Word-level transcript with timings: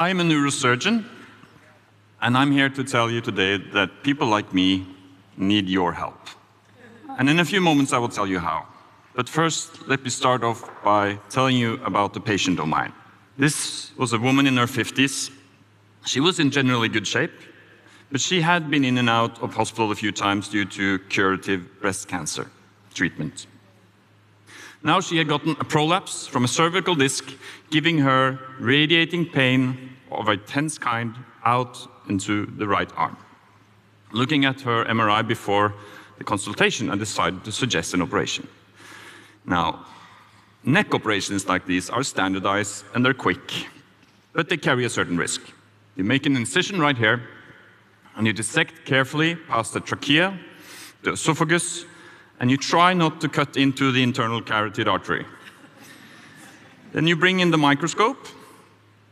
I'm 0.00 0.20
a 0.20 0.22
neurosurgeon, 0.22 1.04
and 2.22 2.36
I'm 2.36 2.52
here 2.52 2.68
to 2.68 2.84
tell 2.84 3.10
you 3.10 3.20
today 3.20 3.56
that 3.72 4.04
people 4.04 4.28
like 4.28 4.54
me 4.54 4.86
need 5.36 5.68
your 5.68 5.92
help. 5.92 6.28
And 7.18 7.28
in 7.28 7.40
a 7.40 7.44
few 7.44 7.60
moments, 7.60 7.92
I 7.92 7.98
will 7.98 8.08
tell 8.08 8.24
you 8.24 8.38
how. 8.38 8.68
But 9.16 9.28
first, 9.28 9.88
let 9.88 10.04
me 10.04 10.10
start 10.10 10.44
off 10.44 10.62
by 10.84 11.18
telling 11.30 11.56
you 11.56 11.80
about 11.84 12.14
the 12.14 12.20
patient 12.20 12.60
of 12.60 12.68
mine. 12.68 12.92
This 13.38 13.90
was 13.96 14.12
a 14.12 14.18
woman 14.18 14.46
in 14.46 14.56
her 14.56 14.66
50s. 14.66 15.32
She 16.06 16.20
was 16.20 16.38
in 16.38 16.52
generally 16.52 16.88
good 16.88 17.08
shape, 17.08 17.32
but 18.12 18.20
she 18.20 18.40
had 18.40 18.70
been 18.70 18.84
in 18.84 18.98
and 18.98 19.10
out 19.10 19.42
of 19.42 19.54
hospital 19.54 19.90
a 19.90 19.96
few 19.96 20.12
times 20.12 20.48
due 20.48 20.64
to 20.66 21.00
curative 21.08 21.80
breast 21.80 22.06
cancer 22.06 22.48
treatment. 22.94 23.48
Now 24.82 25.00
she 25.00 25.16
had 25.16 25.28
gotten 25.28 25.56
a 25.58 25.64
prolapse 25.64 26.26
from 26.26 26.44
a 26.44 26.48
cervical 26.48 26.94
disc, 26.94 27.24
giving 27.70 27.98
her 27.98 28.38
radiating 28.60 29.26
pain 29.26 29.90
of 30.10 30.28
a 30.28 30.36
tense 30.36 30.78
kind 30.78 31.14
out 31.44 31.78
into 32.08 32.46
the 32.46 32.66
right 32.66 32.90
arm. 32.96 33.16
Looking 34.12 34.44
at 34.44 34.60
her 34.62 34.84
MRI 34.84 35.26
before 35.26 35.74
the 36.16 36.24
consultation, 36.24 36.90
I 36.90 36.96
decided 36.96 37.44
to 37.44 37.52
suggest 37.52 37.92
an 37.94 38.02
operation. 38.02 38.48
Now, 39.44 39.84
neck 40.64 40.94
operations 40.94 41.46
like 41.46 41.66
these 41.66 41.90
are 41.90 42.02
standardized 42.02 42.84
and 42.94 43.04
they're 43.04 43.14
quick, 43.14 43.66
but 44.32 44.48
they 44.48 44.56
carry 44.56 44.84
a 44.84 44.90
certain 44.90 45.16
risk. 45.16 45.42
You 45.96 46.04
make 46.04 46.26
an 46.26 46.36
incision 46.36 46.80
right 46.80 46.96
here, 46.96 47.28
and 48.16 48.26
you 48.26 48.32
dissect 48.32 48.84
carefully 48.84 49.34
past 49.34 49.74
the 49.74 49.80
trachea, 49.80 50.38
the 51.02 51.12
esophagus, 51.12 51.84
and 52.40 52.50
you 52.50 52.56
try 52.56 52.94
not 52.94 53.20
to 53.20 53.28
cut 53.28 53.56
into 53.56 53.92
the 53.92 54.02
internal 54.02 54.42
carotid 54.42 54.88
artery. 54.88 55.26
Then 56.92 57.06
you 57.06 57.16
bring 57.16 57.40
in 57.40 57.50
the 57.50 57.58
microscope, 57.58 58.26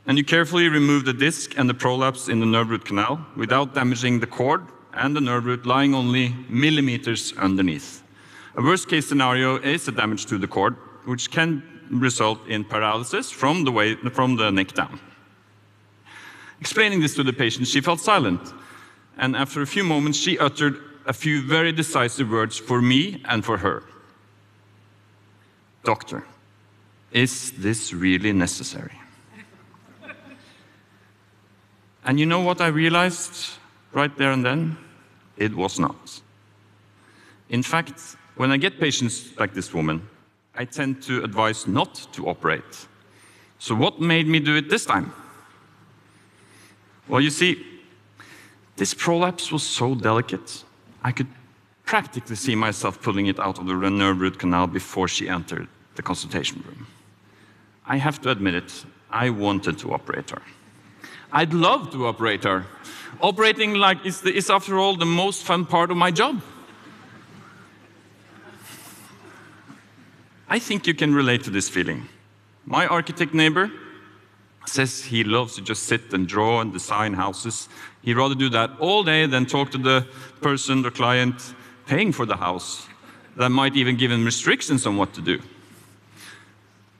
and 0.07 0.17
you 0.17 0.25
carefully 0.25 0.69
remove 0.69 1.05
the 1.05 1.13
disc 1.13 1.59
and 1.59 1.69
the 1.69 1.75
prolapse 1.75 2.29
in 2.29 2.41
the 2.41 2.47
nerve 2.47 2.71
root 2.71 2.85
canal 2.85 3.27
without 3.37 3.75
damaging 3.75 4.21
the 4.21 4.27
cord 4.27 4.63
and 4.95 5.15
the 5.15 5.21
nerve 5.21 5.45
root 5.45 5.67
lying 5.67 5.95
only 5.95 6.35
millimeters 6.49 7.33
underneath. 7.37 8.03
A 8.57 8.63
worst 8.63 8.89
case 8.89 9.07
scenario 9.07 9.57
is 9.57 9.87
a 9.89 9.93
damage 9.93 10.27
to 10.27 10.39
the 10.39 10.47
cord, 10.47 10.77
which 11.05 11.31
can 11.31 11.63
result 11.91 12.47
in 12.49 12.65
paralysis 12.65 13.31
from 13.31 13.65
the, 13.65 13.73
way, 13.73 13.95
from 13.95 14.37
the 14.37 14.51
neck 14.51 14.73
down. 14.73 14.99
Explaining 16.61 17.01
this 17.01 17.15
to 17.15 17.23
the 17.23 17.33
patient, 17.33 17.67
she 17.67 17.81
felt 17.81 18.01
silent, 18.01 18.41
and 19.19 19.37
after 19.37 19.61
a 19.61 19.67
few 19.67 19.85
moments, 19.85 20.19
she 20.19 20.39
uttered 20.39 20.81
a 21.07 21.13
few 21.13 21.41
very 21.41 21.73
decisive 21.73 22.31
words 22.31 22.59
for 22.59 22.83
me 22.83 23.23
and 23.27 23.45
for 23.45 23.59
her. 23.59 23.85
Doctor, 25.85 26.25
is 27.13 27.53
this 27.53 27.93
really 27.93 28.33
necessary? 28.33 29.01
and 32.05 32.19
you 32.19 32.27
know 32.27 32.41
what 32.41 32.61
I 32.61 32.67
realized 32.67 33.59
right 33.93 34.15
there 34.19 34.33
and 34.33 34.45
then? 34.45 34.77
It 35.37 35.55
was 35.55 35.79
not. 35.79 36.21
In 37.49 37.63
fact, 37.63 38.17
when 38.35 38.51
I 38.51 38.57
get 38.57 38.81
patients 38.81 39.39
like 39.39 39.55
this 39.55 39.73
woman, 39.73 40.09
I 40.55 40.65
tend 40.65 41.03
to 41.05 41.23
advise 41.23 41.67
not 41.67 42.09
to 42.13 42.27
operate. 42.27 42.87
So, 43.59 43.75
what 43.75 44.01
made 44.01 44.27
me 44.27 44.41
do 44.41 44.57
it 44.57 44.69
this 44.69 44.85
time? 44.85 45.13
Well, 47.09 47.21
you 47.21 47.31
see, 47.31 47.65
this 48.77 48.93
prolapse 48.93 49.53
was 49.53 49.63
so 49.63 49.95
delicate, 49.95 50.65
I 51.07 51.13
could 51.13 51.29
practically 51.85 52.35
see 52.35 52.57
myself 52.57 53.01
pulling 53.01 53.27
it 53.27 53.39
out 53.39 53.61
of 53.61 53.67
the 53.67 53.75
nerve 53.75 54.21
root 54.21 54.41
canal 54.41 54.67
before 54.67 55.07
she 55.07 55.29
entered 55.29 55.69
the 55.95 56.03
consultation 56.03 56.65
room. 56.67 56.89
I 57.87 57.99
have 57.99 58.21
to 58.23 58.31
admit 58.31 58.55
it, 58.55 58.85
I 59.09 59.31
wanted 59.31 59.79
to 59.79 59.93
operate 59.95 60.31
her. 60.31 60.43
I'd 61.31 61.55
love 61.55 61.93
to 61.93 62.09
operate 62.09 62.43
her. 62.43 62.67
Operating 63.21 63.75
like 63.75 64.05
is, 64.05 64.21
the, 64.23 64.35
is 64.35 64.51
after 64.51 64.79
all, 64.81 64.97
the 64.97 65.07
most 65.07 65.45
fun 65.45 65.65
part 65.65 65.93
of 65.93 65.97
my 65.97 66.11
job. 66.11 66.43
I 70.49 70.59
think 70.59 70.89
you 70.89 70.95
can 70.95 71.15
relate 71.15 71.45
to 71.45 71.51
this 71.51 71.69
feeling. 71.69 72.09
My 72.65 72.89
architect 72.89 73.33
neighbor 73.33 73.71
says 74.69 75.05
he 75.05 75.25
loves 75.25 75.55
to 75.57 75.63
just 75.63 75.85
sit 75.85 76.13
and 76.13 76.27
draw 76.27 76.61
and 76.61 76.73
design 76.73 77.15
houses. 77.15 77.69
He'd 78.03 78.17
rather 78.17 78.35
do 78.35 78.49
that 78.51 78.71
all 78.79 79.03
day 79.03 79.27
than 79.27 79.47
talk 79.47 79.71
to 79.73 79.79
the 79.79 80.07
person, 80.41 80.83
the 80.83 80.91
client 80.91 81.55
paying 81.87 82.13
for 82.13 82.27
the 82.27 82.37
house, 82.37 82.87
that 83.37 83.51
might 83.51 83.77
even 83.77 83.97
give 83.97 84.11
him 84.11 84.25
restrictions 84.25 84.87
on 84.87 84.97
what 84.97 85.15
to 85.15 85.21
do. 85.21 85.41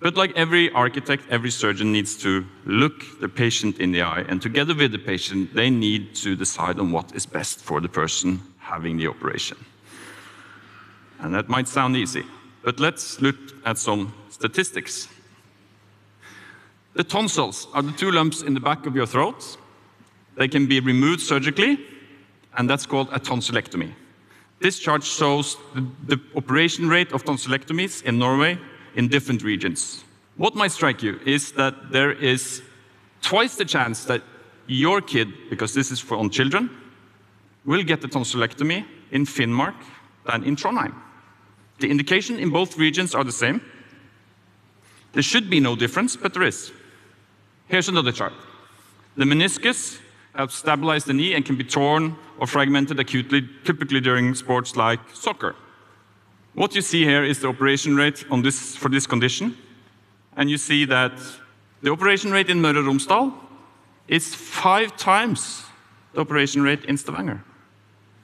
But 0.01 0.17
like 0.17 0.37
every 0.37 0.71
architect, 0.73 1.25
every 1.31 1.51
surgeon 1.51 1.91
needs 1.91 2.17
to 2.19 2.45
look 2.65 3.21
the 3.21 3.29
patient 3.29 3.79
in 3.79 3.93
the 3.93 4.03
eye, 4.03 4.25
and 4.29 4.41
together 4.41 4.75
with 4.75 4.93
the 4.93 4.99
patient, 4.99 5.55
they 5.55 5.71
need 5.71 6.15
to 6.17 6.37
decide 6.37 6.79
on 6.79 6.93
what 6.93 7.15
is 7.15 7.27
best 7.27 7.61
for 7.61 7.81
the 7.81 7.89
person 7.89 8.41
having 8.59 8.99
the 8.99 9.07
operation. 9.07 9.57
And 11.19 11.35
that 11.35 11.49
might 11.49 11.67
sound 11.67 11.97
easy, 11.97 12.25
but 12.63 12.79
let's 12.79 13.21
look 13.21 13.37
at 13.65 13.79
some 13.79 14.13
statistics. 14.29 15.09
The 16.97 17.05
tonsils 17.05 17.69
are 17.75 17.83
the 17.83 17.93
two 17.93 18.11
lumps 18.11 18.41
in 18.41 18.55
the 18.55 18.61
back 18.61 18.87
of 18.87 18.97
your 18.97 19.05
throat. 19.05 19.59
They 20.37 20.49
can 20.49 20.67
be 20.67 20.81
removed 20.81 21.21
surgically, 21.21 21.79
and 22.57 22.71
that's 22.71 22.87
called 22.87 23.09
a 23.13 23.21
tonsillectomy. 23.21 23.93
This 24.61 24.79
chart 24.79 25.05
shows 25.05 25.59
the, 25.75 25.87
the, 26.07 26.21
operation 26.35 26.89
rate 26.89 27.13
of 27.13 27.23
tonsillectomies 27.23 28.03
in 28.03 28.19
Norway 28.19 28.59
in 28.95 29.09
different 29.09 29.43
regions. 29.43 30.05
What 30.39 30.55
might 30.55 30.73
strike 30.73 31.03
you 31.03 31.21
is 31.27 31.53
that 31.53 31.93
there 31.93 32.13
is 32.13 32.63
twice 33.21 33.57
the 33.57 33.67
chance 33.67 34.07
that 34.07 34.23
your 34.67 35.03
kid, 35.03 35.29
because 35.51 35.75
this 35.75 35.91
is 35.91 36.01
for 36.01 36.17
on 36.17 36.31
children, 36.31 36.71
will 37.67 37.83
get 37.83 38.03
a 38.05 38.09
tonsillectomy 38.09 38.87
in 39.11 39.27
Finnmark 39.27 39.75
than 40.25 40.45
in 40.45 40.57
Trondheim. 40.57 40.95
The 41.79 41.91
indication 41.91 42.39
in 42.39 42.49
both 42.49 42.79
regions 42.79 43.15
are 43.15 43.25
the 43.25 43.33
same. 43.33 43.61
There 45.13 45.23
should 45.23 45.51
be 45.51 45.61
no 45.61 45.77
difference, 45.77 46.17
but 46.17 46.33
there 46.33 46.45
is. 46.45 46.73
Here's 47.69 47.89
another 47.89 48.13
chart. 48.13 48.33
The 49.17 49.25
meniscus 49.25 49.99
helps 50.35 50.55
stabilize 50.55 51.05
the 51.05 51.15
knee 51.15 51.35
and 51.35 51.45
can 51.45 51.57
be 51.57 51.65
torn 51.65 52.17
or 52.39 52.47
fragmented 52.47 53.01
acutely, 53.01 53.49
typically 53.65 54.01
during 54.01 54.35
sports 54.35 54.77
like 54.77 55.01
soccer. 55.15 55.57
What 56.55 56.75
you 56.75 56.83
see 56.83 57.05
here 57.05 57.25
is 57.25 57.41
the 57.41 57.49
operation 57.49 57.97
rate 57.97 58.25
this, 58.43 58.77
for 58.77 58.89
this 58.89 59.07
condition. 59.07 59.57
And 60.37 60.49
you 60.49 60.59
see 60.59 60.85
that 60.85 61.13
the 61.83 61.91
operation 61.91 62.31
rate 62.31 62.51
in 62.51 62.59
Møre 62.59 62.83
Romsdal 62.85 63.33
is 64.07 64.35
five 64.35 64.97
times 64.97 65.65
the 66.13 66.21
operation 66.21 66.63
rate 66.63 66.85
in 66.85 66.97
Stavanger. 66.97 67.43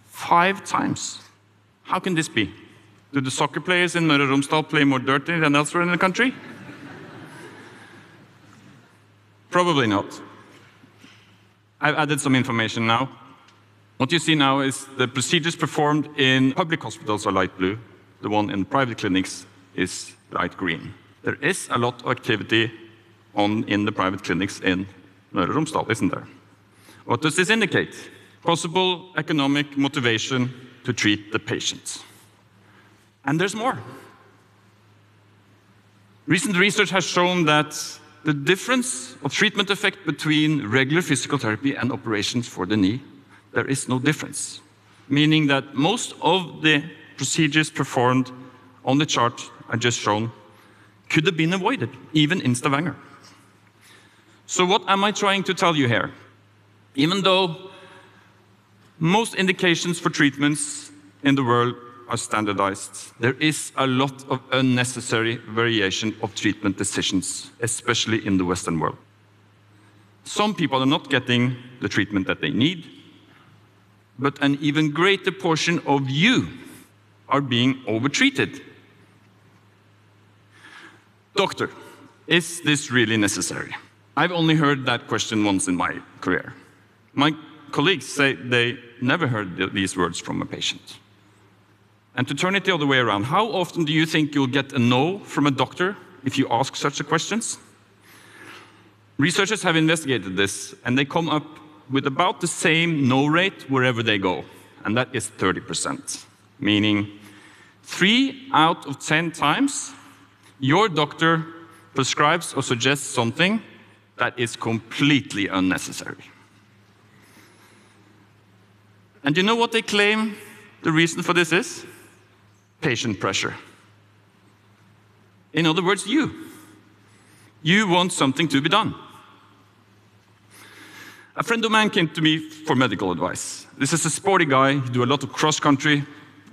Five 0.07 0.65
times. 0.65 1.21
How 1.83 1.99
can 1.99 2.15
this 2.15 2.29
be? 2.29 2.53
Do 3.13 3.21
the 3.21 3.31
soccer 3.31 3.61
players 3.61 3.97
in 3.97 4.05
Møre 4.05 4.27
Romsdal 4.27 4.69
play 4.69 4.85
more 4.85 4.99
dirty 4.99 5.39
than 5.39 5.57
elsewhere 5.57 5.83
in 5.83 5.91
the 5.91 5.99
country? 5.99 6.33
Probably 9.53 9.87
not. 9.87 10.21
I've 11.79 11.97
added 11.97 12.21
some 12.21 12.35
information 12.35 12.87
now. 12.87 13.11
What 13.99 14.11
you 14.11 14.19
see 14.19 14.35
now 14.35 14.61
is 14.61 14.87
the 14.97 15.07
procedures 15.07 15.55
performed 15.55 16.09
in 16.19 16.55
public 16.55 16.83
hospitals 16.83 17.27
are 17.27 17.33
light 17.33 17.57
blue. 17.59 17.79
The 18.23 18.31
one 18.31 18.49
in 18.49 18.65
private 18.65 18.97
clinics 18.97 19.45
is 19.75 20.15
light 20.31 20.57
green. 20.57 20.95
There 21.23 21.35
is 21.35 21.69
a 21.71 21.77
lot 21.77 22.03
of 22.03 22.11
activity 22.11 22.73
on 23.35 23.65
in 23.65 23.85
the 23.85 23.93
private 23.93 24.25
clinics 24.25 24.59
in 24.61 24.87
Møre 25.35 25.53
Romsdal, 25.53 25.91
isn't 25.91 26.09
there? 26.09 26.27
What 27.05 27.21
does 27.21 27.37
this 27.37 27.51
indicate? 27.51 27.95
Possible 28.43 29.13
economic 29.19 29.77
motivation 29.77 30.51
to 30.85 30.95
treat 30.95 31.31
the 31.31 31.39
patients. 31.39 32.03
And 33.27 33.39
there's 33.39 33.55
more. 33.55 33.79
Recent 36.27 36.57
research 36.57 36.89
has 36.89 37.05
shown 37.05 37.45
that 37.45 37.99
the 38.25 38.33
difference 38.33 39.17
of 39.25 39.33
treatment 39.33 39.71
effect 39.71 40.07
between 40.07 40.67
regular 40.69 41.03
physical 41.03 41.39
therapy 41.39 41.75
and 41.75 41.91
operations 41.93 42.47
for 42.47 42.67
the 42.67 42.77
knee, 42.77 43.03
there 43.53 43.67
is 43.67 43.89
no 43.89 43.99
difference. 43.99 44.61
Meaning 45.09 45.49
that 45.49 45.75
most 45.75 46.15
of 46.21 46.63
the 46.63 46.85
procedures 47.17 47.71
performed 47.71 48.31
on 48.85 48.99
the 48.99 49.07
chart 49.07 49.51
I 49.69 49.77
just 49.77 49.99
shown 49.99 50.31
could 51.09 51.27
have 51.27 51.37
been 51.37 51.53
avoided, 51.53 51.91
even 52.13 52.41
in 52.41 52.55
Stavanger. 52.55 52.97
So, 54.47 54.65
what 54.65 54.83
am 54.89 55.05
I 55.05 55.13
trying 55.13 55.43
to 55.45 55.55
tell 55.55 55.77
you 55.77 55.89
here? 55.89 56.11
Even 56.95 57.23
though 57.23 57.71
most 58.99 59.35
indications 59.35 59.99
for 59.99 60.11
treatments 60.11 60.91
in 61.23 61.35
the 61.35 61.43
world 61.43 61.75
are 62.13 62.19
standardized. 62.19 63.13
There 63.19 63.35
is 63.41 63.73
a 63.77 63.87
lot 63.87 64.29
of 64.29 64.41
unnecessary 64.53 65.37
variation 65.49 66.15
of 66.23 66.35
treatment 66.35 66.77
decisions, 66.77 67.51
especially 67.61 68.25
in 68.27 68.37
the 68.37 68.45
Western 68.45 68.79
world. 68.79 68.99
Some 70.25 70.55
people 70.55 70.83
are 70.83 70.87
not 70.87 71.09
getting 71.09 71.57
the 71.81 71.89
treatment 71.89 72.27
that 72.27 72.43
they 72.43 72.51
need, 72.51 72.87
but 74.19 74.39
an 74.43 74.59
even 74.61 74.91
greater 74.91 75.33
portion 75.33 75.81
of 75.87 76.11
you 76.11 76.49
are 77.31 77.41
being 77.41 77.83
overtreated. 77.89 78.61
Doctor, 81.35 81.71
is 82.27 82.61
this 82.61 82.91
really 82.91 83.17
necessary? 83.17 83.75
I've 84.19 84.33
only 84.33 84.55
heard 84.55 84.85
that 84.85 85.09
question 85.09 85.45
once 85.47 85.67
in 85.67 85.77
my 85.77 85.99
career. 86.21 86.53
My 87.15 87.33
colleagues 87.71 88.07
say 88.07 88.35
they 88.35 88.79
never 89.01 89.27
heard 89.27 89.57
th- 89.57 89.73
these 89.73 89.97
words 89.97 90.21
from 90.21 90.43
a 90.43 90.45
patient. 90.45 90.99
And 92.15 92.29
to 92.29 92.35
turn 92.35 92.55
it 92.55 92.65
the 92.65 92.75
other 92.75 92.87
way 92.87 92.99
around, 92.99 93.25
how 93.25 93.47
often 93.47 93.85
do 93.85 93.93
you 93.93 94.05
think 94.05 94.35
you'll 94.35 94.47
get 94.47 94.73
a 94.73 94.79
no 94.79 95.19
from 95.21 95.47
a 95.47 95.51
doctor 95.51 95.97
if 96.25 96.37
you 96.37 96.47
ask 96.51 96.77
such 96.77 97.01
a 97.01 97.05
questions? 97.05 97.59
Researchers 99.19 99.63
have 99.63 99.77
investigated 99.77 100.37
this, 100.37 100.75
and 100.85 100.99
they 100.99 101.05
come 101.05 101.29
up 101.29 101.47
with 101.91 102.07
about 102.07 102.41
the 102.41 102.47
same 102.47 103.09
no 103.09 103.27
rate 103.27 103.71
wherever 103.71 104.03
they 104.03 104.19
go, 104.19 104.45
and 104.85 104.97
that 104.97 105.15
is 105.15 105.31
30%, 105.31 106.25
meaning 106.59 107.09
three 107.83 108.49
out 108.53 108.87
of 108.87 108.99
10 108.99 109.33
times 109.33 109.93
your 110.61 110.89
doctor 110.89 111.45
prescribes 111.95 112.55
or 112.55 112.63
suggests 112.63 113.07
something 113.07 113.61
that 114.17 114.39
is 114.39 114.57
completely 114.57 115.49
unnecessary. 115.49 116.25
And 119.25 119.37
you 119.37 119.43
know 119.43 119.57
what 119.57 119.73
they 119.73 119.83
claim 119.83 120.37
the 120.83 120.93
reason 120.93 121.23
for 121.23 121.33
this 121.33 121.53
is? 121.53 121.87
Patient 122.83 123.19
pressure. 123.19 123.55
In 125.53 125.67
other 125.67 125.83
words, 125.83 126.07
you. 126.07 126.33
You 127.63 127.89
want 127.89 128.13
something 128.13 128.49
to 128.49 128.61
be 128.61 128.69
done. 128.69 128.95
A 131.37 131.43
friend 131.43 131.65
of 131.65 131.71
mine 131.71 131.91
came 131.91 132.09
to 132.11 132.21
me 132.21 132.51
for 132.67 132.75
medical 132.75 133.11
advice. 133.13 133.67
This 133.79 133.93
is 133.93 134.05
a 134.05 134.11
sporty 134.11 134.45
guy. 134.45 134.75
He 134.75 134.91
do 134.91 135.05
a 135.05 135.07
lot 135.07 135.23
of 135.23 135.33
cross 135.33 135.61
country 135.61 136.05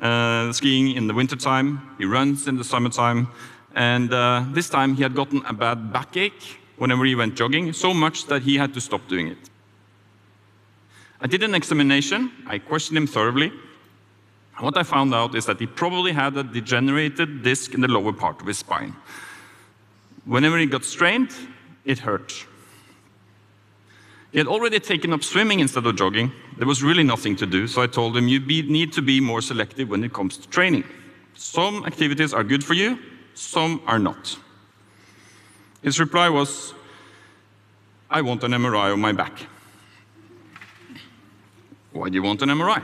uh, 0.02 0.54
skiing 0.54 0.96
in 0.96 1.08
the 1.08 1.14
wintertime. 1.14 1.82
He 1.98 2.06
runs 2.06 2.48
in 2.48 2.56
the 2.58 2.64
summertime. 2.64 3.28
And 3.76 4.14
uh, 4.14 4.46
this 4.54 4.70
time 4.70 4.96
he 4.96 5.04
had 5.04 5.16
gotten 5.16 5.44
a 5.46 5.54
bad 5.54 5.92
backache 5.92 6.60
whenever 6.78 7.06
he 7.06 7.16
went 7.16 7.36
jogging, 7.36 7.74
so 7.74 7.94
much 7.94 8.28
that 8.28 8.44
he 8.44 8.56
had 8.56 8.74
to 8.74 8.82
stop 8.82 9.08
doing 9.08 9.28
it. 9.28 9.50
I 11.22 11.28
did 11.28 11.44
an 11.44 11.56
examination. 11.56 12.32
I 12.48 12.60
questioned 12.60 12.98
him 12.98 13.08
thoroughly. 13.08 13.52
What 14.60 14.78
I 14.78 14.84
found 14.84 15.14
out 15.14 15.36
is 15.36 15.46
that 15.46 15.60
he 15.60 15.66
probably 15.66 16.12
had 16.12 16.36
a 16.36 16.44
degenerated 16.44 17.44
disc 17.44 17.74
in 17.74 17.82
the 17.82 17.88
lower 17.88 18.12
part 18.12 18.42
of 18.42 18.48
his 18.48 18.58
spine. 18.58 18.94
Whenever 20.26 20.58
he 20.58 20.66
got 20.66 20.84
strained, 20.84 21.34
it 21.86 22.00
hurt. 22.00 22.46
He 24.32 24.38
had 24.38 24.48
already 24.48 24.80
taken 24.80 25.14
up 25.14 25.24
swimming 25.24 25.60
instead 25.60 25.86
of 25.86 25.96
jogging. 25.96 26.32
There 26.58 26.68
was 26.68 26.84
really 26.84 27.04
nothing 27.04 27.36
to 27.38 27.46
do, 27.46 27.68
so 27.68 27.82
I 27.82 27.88
told 27.88 28.16
him 28.16 28.28
you 28.28 28.40
be, 28.40 28.62
need 28.62 28.92
to 28.94 29.02
be 29.02 29.22
more 29.22 29.42
selective 29.42 29.90
when 29.90 30.04
it 30.04 30.14
comes 30.14 30.38
to 30.38 30.48
training. 30.50 30.84
Some 31.34 31.86
activities 31.86 32.34
are 32.34 32.44
good 32.44 32.64
for 32.64 32.74
you, 32.74 33.00
some 33.34 33.82
are 33.88 33.98
not. 33.98 34.38
His 35.82 36.00
reply 36.00 36.28
was, 36.28 36.74
I 38.10 38.22
want 38.22 38.44
an 38.44 38.52
MRI 38.52 38.92
on 38.92 39.00
my 39.00 39.14
back. 39.14 39.48
Why 41.94 42.10
do 42.10 42.16
you 42.16 42.24
want 42.24 42.42
an 42.42 42.50
MRI? 42.50 42.84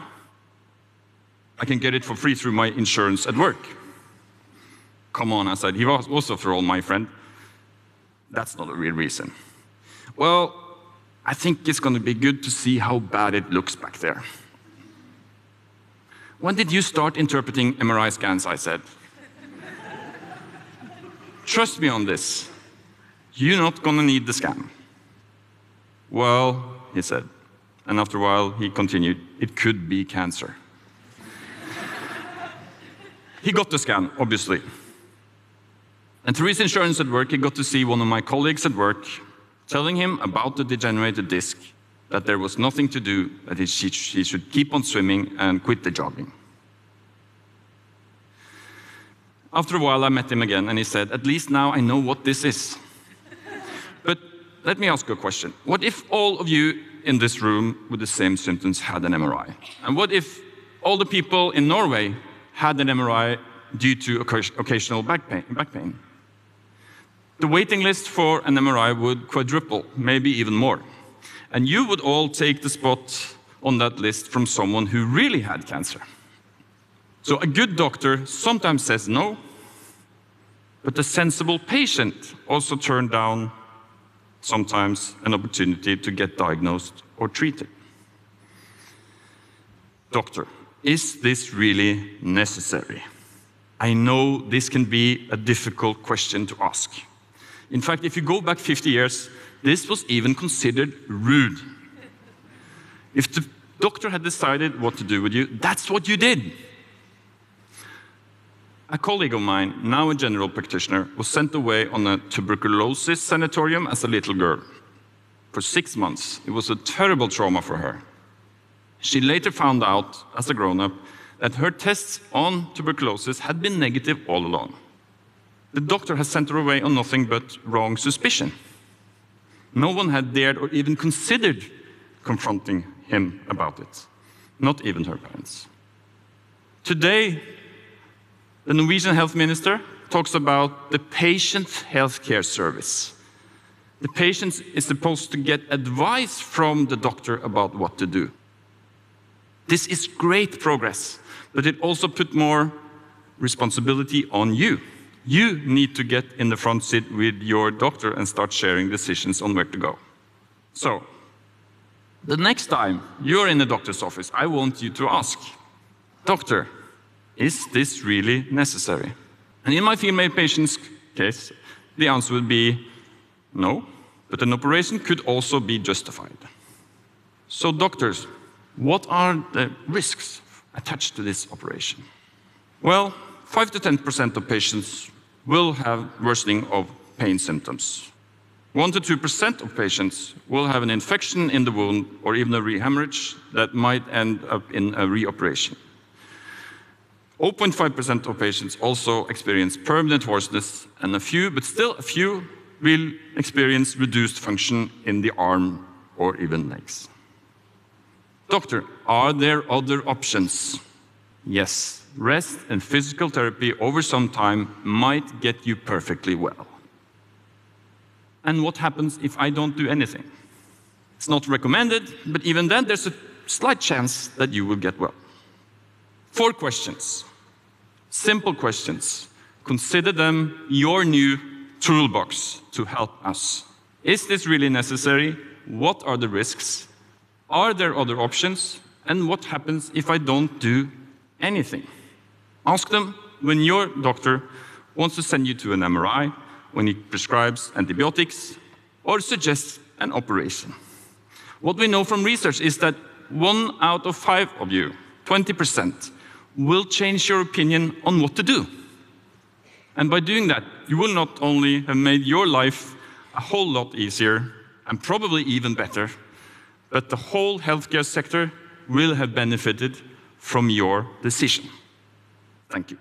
I 1.60 1.66
can 1.66 1.80
get 1.80 1.94
it 1.94 2.04
for 2.04 2.16
free 2.16 2.36
through 2.36 2.52
my 2.52 2.68
insurance 2.68 3.28
at 3.28 3.36
work. 3.36 3.68
Come 5.13 5.31
on, 5.31 5.48
I 5.48 5.54
said. 5.54 5.75
He 5.75 5.86
was 5.86 6.07
also 6.07 6.36
for 6.36 6.52
all 6.52 6.62
my 6.62 6.81
friend. 6.81 7.07
That's 8.31 8.57
not 8.57 8.69
a 8.69 8.74
real 8.74 8.94
reason. 8.94 9.31
Well, 10.18 10.54
I 11.25 11.34
think 11.34 11.68
it's 11.68 11.80
going 11.80 11.96
to 11.96 12.02
be 12.02 12.13
good 12.13 12.44
to 12.44 12.52
see 12.52 12.80
how 12.80 13.00
bad 13.00 13.34
it 13.34 13.50
looks 13.50 13.75
back 13.75 13.98
there. 14.00 14.24
When 16.40 16.56
did 16.56 16.72
you 16.72 16.81
start 16.81 17.18
interpreting 17.18 17.75
MRI 17.75 18.12
scans? 18.12 18.46
I 18.46 18.56
said. 18.56 18.81
Trust 21.46 21.80
me 21.80 21.88
on 21.88 22.06
this. 22.06 22.50
You're 23.34 23.58
not 23.58 23.81
going 23.84 23.98
to 23.98 24.04
need 24.04 24.25
the 24.25 24.34
scan. 24.34 24.69
Well, 26.12 26.63
he 26.94 27.01
said. 27.01 27.28
And 27.86 28.00
after 28.00 28.18
a 28.18 28.22
while, 28.22 28.51
he 28.51 28.69
continued, 28.69 29.19
it 29.40 29.56
could 29.56 29.88
be 29.88 30.04
cancer. 30.04 30.56
He 33.45 33.51
got 33.51 33.69
the 33.69 33.77
scan, 33.77 34.09
obviously. 34.18 34.59
And 36.25 36.36
through 36.36 36.47
his 36.47 36.59
insurance 36.59 37.00
at 37.00 37.07
work, 37.07 37.30
he 37.30 37.38
got 37.38 37.53
to 37.56 37.63
see 37.63 37.86
one 37.86 38.01
of 38.01 38.07
my 38.07 38.19
colleagues 38.19 38.65
at 38.65 38.74
work 38.74 39.06
telling 39.68 39.95
him 39.95 40.19
about 40.21 40.57
the 40.57 40.63
degenerated 40.63 41.27
disc, 41.27 41.57
that 42.09 42.25
there 42.25 42.39
was 42.39 42.57
nothing 42.57 42.89
to 42.89 43.00
do, 43.00 43.30
that 43.45 43.59
he 43.59 43.68
should 43.68 44.51
keep 44.51 44.74
on 44.74 44.83
swimming 44.83 45.31
and 45.38 45.63
quit 45.63 45.83
the 45.83 45.92
jogging. 45.92 46.31
After 49.53 49.77
a 49.77 49.80
while, 49.80 50.03
I 50.03 50.09
met 50.09 50.31
him 50.31 50.41
again, 50.41 50.68
and 50.68 50.80
he 50.80 50.83
said, 50.83 51.12
At 51.12 51.27
least 51.27 51.51
now 51.51 51.71
I 51.71 51.81
know 51.81 52.00
what 52.00 52.25
this 52.25 52.44
is. 52.44 52.77
but 54.03 54.18
let 54.63 54.80
me 54.80 54.88
ask 54.88 55.07
you 55.07 55.13
a 55.13 55.18
question. 55.18 55.53
What 55.65 55.83
if 55.83 56.03
all 56.12 56.39
of 56.39 56.48
you 56.48 56.83
in 57.03 57.19
this 57.19 57.44
room 57.44 57.86
with 57.91 58.00
the 58.00 58.07
same 58.07 58.38
symptoms 58.38 58.80
had 58.80 59.06
an 59.06 59.13
MRI? 59.13 59.53
And 59.83 59.95
what 59.95 60.12
if 60.12 60.41
all 60.81 60.98
the 60.98 61.06
people 61.06 61.51
in 61.51 61.68
Norway 61.68 62.15
had 62.56 62.80
an 62.80 62.88
MRI 62.88 63.38
due 63.78 63.96
to 63.96 64.22
occasional 64.22 65.04
back 65.04 65.30
pain? 65.30 65.44
Back 65.52 65.72
pain? 65.74 66.00
The 67.40 67.48
waiting 67.48 67.84
list 67.84 68.07
for 68.07 68.42
an 68.46 68.56
MRI 68.56 68.98
would 68.98 69.28
quadruple, 69.28 69.86
maybe 69.98 70.31
even 70.31 70.54
more. 70.54 70.81
And 71.52 71.68
you 71.68 71.86
would 71.88 72.00
all 72.00 72.30
take 72.30 72.62
the 72.62 72.69
spot 72.69 73.36
on 73.62 73.78
that 73.80 74.00
list 74.00 74.30
from 74.30 74.46
someone 74.46 74.86
who 74.86 75.06
really 75.06 75.42
had 75.42 75.68
cancer. 75.68 76.00
So 77.24 77.38
a 77.40 77.48
good 77.48 77.75
doctor 77.75 78.25
sometimes 78.25 78.86
says 78.86 79.10
no, 79.10 79.38
but 80.84 80.98
a 80.98 81.04
sensible 81.04 81.60
patient 81.60 82.36
also 82.48 82.78
turns 82.78 83.12
down 83.12 83.51
sometimes 84.40 85.16
an 85.25 85.34
opportunity 85.34 85.98
to 85.98 86.12
get 86.12 86.38
diagnosed 86.38 87.04
or 87.18 87.28
treated. 87.28 87.68
Doctor, 90.12 90.48
is 90.86 91.20
this 91.20 91.54
really 91.54 92.12
necessary? 92.22 93.04
I 93.80 93.94
know 93.94 94.38
this 94.38 94.70
can 94.70 94.86
be 94.86 95.28
a 95.32 95.38
difficult 95.38 96.04
question 96.04 96.46
to 96.46 96.56
ask. 96.62 96.94
In 97.72 97.82
fact, 97.82 98.06
if 98.06 98.16
you 98.16 98.22
go 98.22 98.40
back 98.40 98.60
50 98.60 98.90
years, 98.90 99.30
this 99.64 99.90
was 99.90 100.06
even 100.06 100.36
considered 100.36 100.94
rude. 101.10 101.60
If 103.16 103.34
the 103.34 103.46
doctor 103.80 104.10
had 104.10 104.24
decided 104.24 104.80
what 104.80 104.98
to 104.98 105.04
do 105.04 105.22
with 105.24 105.34
you, 105.34 105.48
that's 105.60 105.90
what 105.90 106.08
you 106.08 106.18
did. 106.18 106.52
A 108.90 109.00
colleague 109.00 109.34
of 109.34 109.42
mine, 109.42 109.74
now 109.84 110.12
a 110.12 110.16
general 110.16 110.48
practitioner, 110.48 111.10
was 111.18 111.28
sent 111.28 111.56
away 111.56 111.88
on 111.88 112.06
a 112.06 112.18
tuberculosis 112.30 113.22
sanatorium 113.22 113.88
as 113.88 114.04
a 114.04 114.08
little 114.08 114.36
girl. 114.36 114.62
For 115.51 115.62
six 115.62 115.96
months, 115.96 116.39
it 116.46 116.51
was 116.51 116.70
a 116.70 116.75
terrible 116.75 117.27
trauma 117.27 117.63
for 117.63 117.77
her. 117.77 118.04
She 119.00 119.22
later 119.22 119.52
found 119.52 119.84
out, 119.84 120.24
as 120.38 120.50
a 120.50 120.54
grown 120.54 120.80
up, 120.80 120.94
that 121.40 121.56
her 121.56 121.72
tests 121.72 122.20
on 122.34 122.74
tuberculosis 122.74 123.40
had 123.40 123.62
been 123.62 123.80
negative 123.80 124.20
all 124.28 124.46
along. 124.46 124.75
The 125.74 125.82
doctor 125.82 126.16
had 126.16 126.25
sent 126.25 126.50
her 126.50 126.58
away 126.58 126.82
on 126.82 126.96
nothing 126.96 127.25
but 127.25 127.58
wrong 127.66 127.98
suspicion. 127.98 128.54
No 129.74 129.92
one 129.92 130.10
had 130.10 130.34
dared 130.34 130.58
or 130.58 130.70
even 130.70 130.96
considered 130.96 131.66
confronting 132.24 132.86
him 133.08 133.42
about 133.50 133.80
it, 133.80 134.08
not 134.60 134.86
even 134.86 135.04
her 135.04 135.18
parents. 135.18 135.68
Today, 136.84 137.42
the 138.66 138.74
Norwegian 138.74 139.16
health 139.16 139.36
minister 139.36 139.82
talks 140.10 140.34
about 140.34 140.92
the 140.92 141.00
patient 141.00 141.68
healthcare 141.68 142.46
service. 142.46 143.14
The 144.02 144.08
patient 144.08 144.62
is 144.74 144.86
supposed 144.86 145.32
to 145.32 145.38
get 145.38 145.62
advice 145.70 146.40
from 146.40 146.86
the 146.86 146.96
doctor 146.96 147.38
about 147.38 147.75
what 147.75 147.98
to 147.98 148.08
do. 148.08 148.32
This 149.67 149.88
is 149.88 150.07
great 150.07 150.60
progress, 150.60 151.19
but 151.53 151.65
it 151.65 151.79
also 151.81 152.07
put 152.07 152.34
more 152.34 152.72
responsibility 153.39 154.25
on 154.31 154.53
you. 154.53 154.79
You 155.25 155.57
need 155.65 155.95
to 155.95 156.03
get 156.03 156.25
in 156.38 156.50
the 156.50 156.57
front 156.57 156.84
seat 156.84 157.12
with 157.12 157.41
your 157.41 157.72
doctor 157.72 158.13
and 158.13 158.27
start 158.27 158.53
sharing 158.53 158.89
decisions 158.89 159.41
on 159.41 159.55
where 159.55 159.65
to 159.65 159.77
go. 159.77 159.98
So, 160.74 161.03
the 162.24 162.38
next 162.38 162.67
time 162.67 163.01
you're 163.22 163.48
in 163.48 163.57
the 163.57 163.65
doctor's 163.65 164.03
office, 164.03 164.31
I 164.34 164.45
want 164.45 164.81
you 164.81 164.89
to 164.91 165.07
ask, 165.10 165.39
Doctor, 166.25 166.67
is 167.38 167.67
this 167.72 168.03
really 168.03 168.48
necessary? 168.51 169.13
And 169.63 169.74
in 169.74 169.84
my 169.84 169.95
female 169.95 170.29
patient's 170.29 170.77
case, 171.13 171.51
the 171.98 172.07
answer 172.07 172.34
would 172.34 172.48
be 172.48 172.88
no, 173.53 173.86
but 174.29 174.41
an 174.41 174.53
operation 174.53 175.00
could 175.00 175.22
also 175.22 175.60
be 175.60 175.77
justified. 175.77 176.38
So, 177.48 177.72
doctors, 177.72 178.27
what 178.77 179.05
are 179.10 179.44
the 179.53 179.72
risks 179.88 180.41
attached 180.75 181.15
to 181.15 181.22
this 181.22 181.48
operation? 181.51 182.03
Well, 182.82 183.13
5 183.46 183.72
to 183.72 183.79
10% 183.79 184.38
of 184.38 184.48
patients 184.48 185.10
will 185.46 185.74
have 185.74 186.10
worsening 186.22 186.65
of 186.72 186.89
pain 187.17 187.39
symptoms. 187.39 188.12
1 188.74 188.91
to 188.91 189.00
2% 189.00 189.62
of 189.62 189.75
patients 189.75 190.36
will 190.50 190.67
have 190.67 190.84
an 190.84 190.89
infection 190.89 191.50
in 191.50 191.63
the 191.63 191.72
wound 191.72 192.05
or 192.24 192.36
even 192.36 192.53
a 192.53 192.60
rehemorrhage 192.60 193.36
that 193.53 193.74
might 193.74 194.03
end 194.12 194.44
up 194.50 194.70
in 194.72 194.94
a 194.96 195.08
reoperation. 195.08 195.77
0.5% 197.39 198.27
of 198.27 198.39
patients 198.39 198.77
also 198.82 199.25
experience 199.27 199.77
permanent 199.77 200.24
hoarseness, 200.24 200.88
and 201.01 201.15
a 201.15 201.20
few, 201.20 201.50
but 201.51 201.63
still 201.63 201.94
a 201.94 202.01
few, 202.01 202.44
will 202.82 203.12
experience 203.38 203.96
reduced 203.96 204.39
function 204.39 204.89
in 205.05 205.22
the 205.22 205.32
arm 205.38 205.86
or 206.17 206.36
even 206.38 206.70
legs. 206.70 207.10
Doctor, 208.50 208.84
are 209.08 209.34
there 209.34 209.70
other 209.72 210.08
options? 210.08 210.80
Yes, 211.46 212.04
rest 212.18 212.60
and 212.70 212.82
physical 212.82 213.30
therapy 213.30 213.74
over 213.80 214.02
some 214.02 214.30
time 214.30 214.75
might 214.84 215.42
get 215.42 215.66
you 215.66 215.75
perfectly 215.75 216.36
well. 216.36 216.68
And 218.44 218.64
what 218.64 218.78
happens 218.78 219.20
if 219.24 219.38
I 219.40 219.50
don't 219.50 219.75
do 219.75 219.90
anything? 219.90 220.24
It's 221.18 221.30
not 221.30 221.48
recommended, 221.48 222.14
but 222.28 222.44
even 222.44 222.68
then, 222.68 222.86
there's 222.86 223.08
a 223.08 223.14
slight 223.48 223.80
chance 223.80 224.28
that 224.38 224.54
you 224.54 224.66
will 224.66 224.75
get 224.75 225.00
well. 225.00 225.14
Four 226.32 226.54
questions, 226.54 227.24
simple 228.10 228.54
questions. 228.54 229.28
Consider 229.64 230.12
them 230.12 230.68
your 230.70 231.04
new 231.04 231.40
toolbox 231.80 232.62
to 232.74 232.86
help 232.86 233.12
us. 233.25 233.64
Is 234.04 234.28
this 234.28 234.46
really 234.46 234.70
necessary? 234.70 235.36
What 235.66 236.04
are 236.06 236.18
the 236.18 236.30
risks? 236.30 236.88
Are 237.50 237.74
there 237.74 237.96
other 237.96 238.20
options? 238.20 238.80
And 239.06 239.30
what 239.30 239.46
happens 239.46 239.92
if 239.94 240.10
I 240.10 240.18
don't 240.18 240.60
do 240.60 240.90
anything? 241.40 241.86
Ask 242.66 242.90
them 242.90 243.16
when 243.42 243.62
your 243.62 243.88
doctor 244.02 244.44
wants 244.96 245.16
to 245.16 245.24
send 245.24 245.48
you 245.48 245.54
to 245.56 245.74
an 245.74 245.82
MRI, 245.82 246.34
when 246.72 246.88
he 246.88 246.94
prescribes 246.94 247.72
antibiotics, 247.75 248.58
or 249.04 249.20
suggests 249.20 249.80
an 250.00 250.12
operation. 250.12 250.74
What 251.62 251.78
we 251.78 251.88
know 251.88 252.04
from 252.04 252.24
research 252.24 252.62
is 252.62 252.78
that 252.80 252.96
one 253.30 253.75
out 253.82 254.06
of 254.06 254.16
five 254.16 254.50
of 254.60 254.72
you, 254.72 254.94
20%, 255.25 256.12
will 256.58 256.86
change 256.86 257.30
your 257.30 257.42
opinion 257.42 257.96
on 258.04 258.22
what 258.22 258.36
to 258.36 258.44
do. 258.44 258.68
And 259.98 260.10
by 260.10 260.20
doing 260.20 260.48
that, 260.48 260.64
you 260.88 260.98
will 260.98 261.14
not 261.14 261.42
only 261.42 261.82
have 261.82 261.98
made 261.98 262.25
your 262.25 262.48
life 262.48 262.96
a 263.36 263.42
whole 263.42 263.68
lot 263.68 263.96
easier 263.96 264.52
and 264.88 265.02
probably 265.02 265.44
even 265.44 265.74
better, 265.74 266.10
but 266.96 267.10
the 267.10 267.18
whole 267.18 267.60
healthcare 267.60 268.06
sector 268.06 268.50
will 268.88 269.16
have 269.16 269.36
benefited 269.36 270.02
from 270.38 270.70
your 270.70 271.06
decision. 271.22 271.66
Thank 272.70 272.92
you. 272.92 272.98